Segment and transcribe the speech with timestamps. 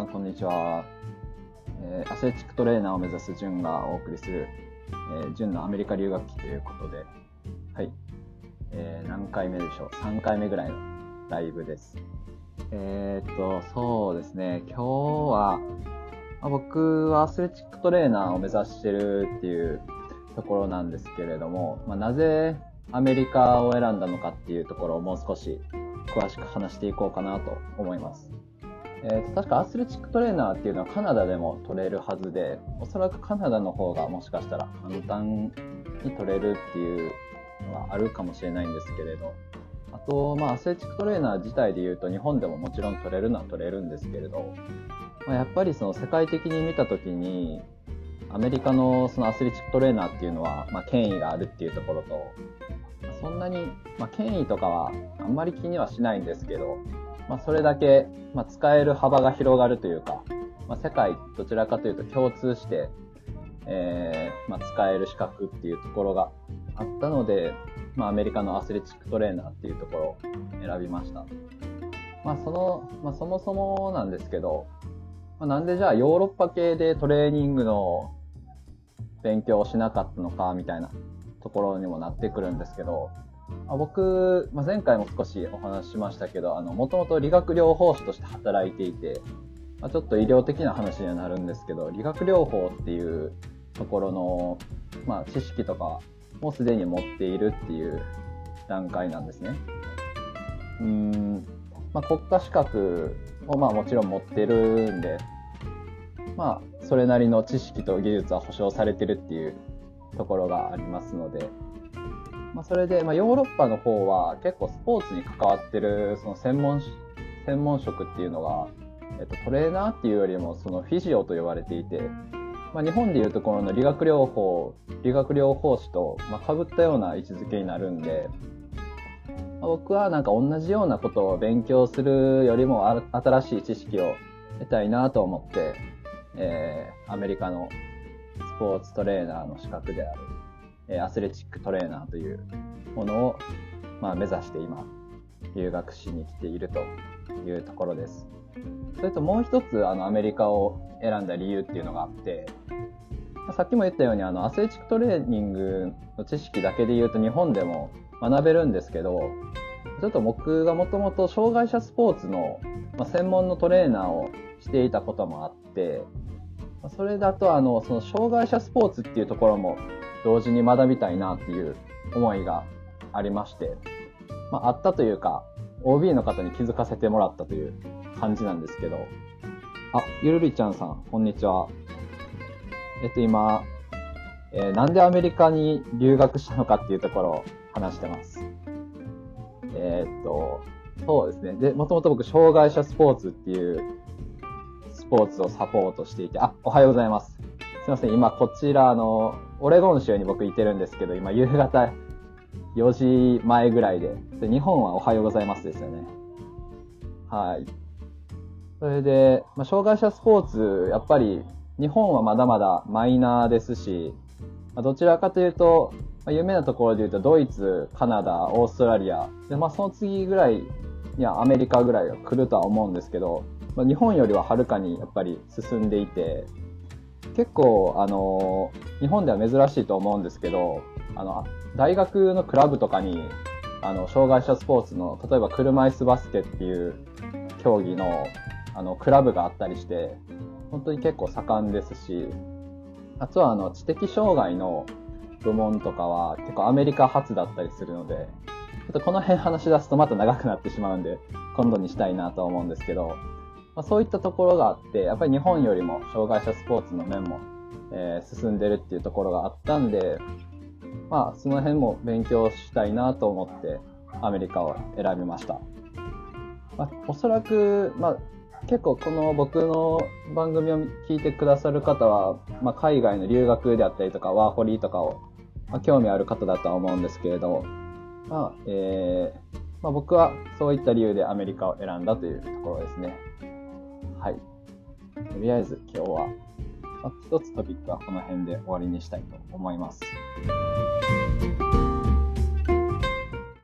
[0.00, 0.82] さん、こんにちは。
[1.82, 4.48] えーアスレチックトレーナーを目指すジュンがお送りする、
[5.22, 7.04] えー、ジュンのアメリカ留学期ということで、
[7.74, 7.90] はい。
[8.72, 10.76] えー何回目でしょう ?3 回目ぐらいの
[11.28, 11.98] ライブです。
[12.70, 14.62] えーっと、そうですね。
[14.68, 15.58] 今日は、
[16.40, 19.82] まあ僕はアスレチックトレーナーを目指してるっていう
[20.34, 22.56] ところなんですけれども、まあ、なぜ
[22.92, 25.60] アメリカを選んだのかっていうところをもう少し
[26.06, 28.30] 詳しく話していこうかなと思います。
[29.02, 35.52] えーと確かアスレチックトレーナーっていうのはカナダでも取れるはずで、おそらくカナダの方がもしかしたら簡単
[36.04, 37.10] に取れるっていう
[37.66, 39.32] のがあるかもしれないんですけれど、
[39.92, 44.54] あと、まあ、アスレチックトレーナー自体で言うと日本でももちろん取れるのは取れるんですけれど、
[45.26, 47.60] まあ、やっぱりその世界的に見たときに、
[48.32, 52.30] アメリカのそのアスレチックトレーナーっていうのは、まあ、権威があるっていうところと、
[53.20, 53.66] そんなに、
[53.98, 56.78] まあ、権威とかはあんまり気にはしないんですけど、
[57.30, 60.24] まあ、それだけ、まあ、使える幅が広がるというか、
[60.66, 62.90] まあ、世界どちらかというと共通して、
[63.66, 66.32] えーまあ、使える資格っていうところが
[66.74, 67.54] あったので、
[67.94, 70.16] まあ、アメリカのアスレチックトレーナーっていうところを
[70.60, 71.24] 選びました。
[72.24, 74.66] まあ、その、まあ、そもそもなんですけど、
[75.38, 78.10] まあ、なんでじゃあヨーロッパ系でトレーニングの
[79.22, 80.90] 勉強をしなかったのかみたいな
[81.44, 83.08] ところにもなってくるんですけど、
[83.68, 89.20] あ僕、まあ、前回も少しお話ししましたけど、もともと理学療法士として働いていて、
[89.80, 93.32] まあ、ちょっと医療的な話にはなるんですけど、理学療法っていう
[93.74, 94.58] ところの、
[95.06, 96.00] まあ、知識とか
[96.40, 98.02] もすでに持っているっていう
[98.68, 99.54] 段階なんですね。
[100.80, 101.46] うん、
[101.92, 105.18] まあ、国家資格をまあもちろん持ってるんで、
[106.36, 109.54] まあ、それなりの知識と技術は保証されてるっていう
[110.16, 111.48] ところがありますので、
[112.54, 116.82] まあ、それで、まあ、ヨーロッパの方は結構スポーツに関わってるその専門
[117.46, 118.68] 専門職っていうのが、
[119.18, 122.00] えっと、トレーナーっていうよりもそのフィジオと呼ばれていて、
[122.74, 128.28] まあ、日本でいうところの理学療法理学療法士と、まあ、ったような位置づけになるんで、
[129.60, 134.14] まあ僕はなんか同じようなことを勉強するよりも新しい知識を
[134.58, 135.74] 得たいなと思って、
[136.36, 137.68] えーアメリカの
[138.38, 140.20] スポーツトレーナーの資格である、
[140.98, 142.40] アスレチックトレーナーという
[142.94, 143.38] ものを、
[144.00, 144.84] まあ、目指して今、
[145.54, 146.80] 留学しに来ていると
[147.46, 148.26] いうところです。
[148.96, 152.46] それともう一つ、あの、アメリカを選んだ理由っていうのがあって、
[153.56, 157.90] さっきも言ったように、あの、アスレチックトレーニングの知識だけで言うと日本でも
[158.20, 159.20] 学べるんですけど、
[160.00, 162.60] ちょっと僕がもともと障害者スポーツの、
[163.12, 164.30] 専門のトレーナーを
[164.60, 166.02] していたこともあって、
[166.96, 169.78] それだとあの、その障害者スポーツっていうところも
[170.24, 171.76] 同時に学びたいなっていう
[172.14, 172.64] 思いが
[173.12, 173.76] ありまして、
[174.52, 175.44] まあ、あったというか、
[175.82, 177.74] OB の方に気づかせてもらったという
[178.18, 179.06] 感じなんですけど、
[179.92, 181.68] あ、ゆるりちゃんさん、こんにちは。
[183.02, 183.62] えっと、今、
[184.52, 188.44] えーなんでアメリカに留学したのかっていうところを話してます。
[189.74, 190.60] えーっと、
[191.06, 191.52] そうですね。
[191.54, 193.80] で、もともと僕、障害者スポーツっていう
[194.90, 197.38] スポーツをサポートしていて、あ、おはようございます。
[197.84, 201.92] すいません、今こちら、の、オレゴン州に僕いてるんですけど、今夕方
[202.76, 206.06] 4時前ぐらいで、で日本はおはようございますですよね。
[207.28, 207.66] はい。
[208.78, 211.42] それで、まあ、障害者スポーツ、やっぱり
[211.78, 214.14] 日本はまだまだマイナーですし、
[214.74, 215.92] まあ、どちらかというと、
[216.24, 220.62] まあ、有名なところで言うとドイツ、カナダ、オーストラリア、で、まあその次ぐらい
[221.18, 223.44] にはアメリカぐらいが来るとは思うんですけど、
[223.76, 226.46] まあ、日本よりははるかにやっぱり進んでいて、
[227.36, 230.82] 結構、あの日本では珍しいと思うんですけど、
[231.16, 231.44] あの、
[231.76, 233.22] 大学のクラブとかに、
[233.82, 236.94] あの、障害者スポーツの、例えば車椅子バスケっていう
[237.62, 238.26] 競技の、
[238.74, 240.16] あの、クラブがあったりして、
[240.70, 242.28] 本当に結構盛んですし、
[243.18, 244.86] あとは、あの、知的障害の
[245.42, 248.28] 部門とかは結構アメリカ発だったりするので、
[248.86, 251.18] ちょっとこの辺話し出すとまた長くなってしまうんで、
[251.56, 253.16] 今度にしたいなと思うんですけど、
[253.74, 257.38] まあ、そういったところがあって、やっぱり日本よりも障害者スポーツの面も、
[257.92, 260.18] えー進んでるっていうところがあったんで、
[261.08, 263.80] まあ、その辺も勉強したいなと思って、
[264.22, 265.60] アメリカを選びました。
[266.76, 268.16] まあ、おそらく、まあ、
[268.66, 270.00] 結構この僕の
[270.34, 270.78] 番組を
[271.08, 275.20] 聞いてくださる方は、まあ、海外の留学であったりとか、ワーホリとかを、
[275.68, 277.64] まあ、興味ある方だとは思うんですけれど、
[278.28, 283.16] まあ、えーまあ、僕はそういった理由でアメリカを選んだというところですね。
[284.18, 284.34] はい。
[285.32, 286.28] とりあえず今日は、
[287.02, 290.00] まあ、一つトピックはこの辺で終わりにしたいと思います。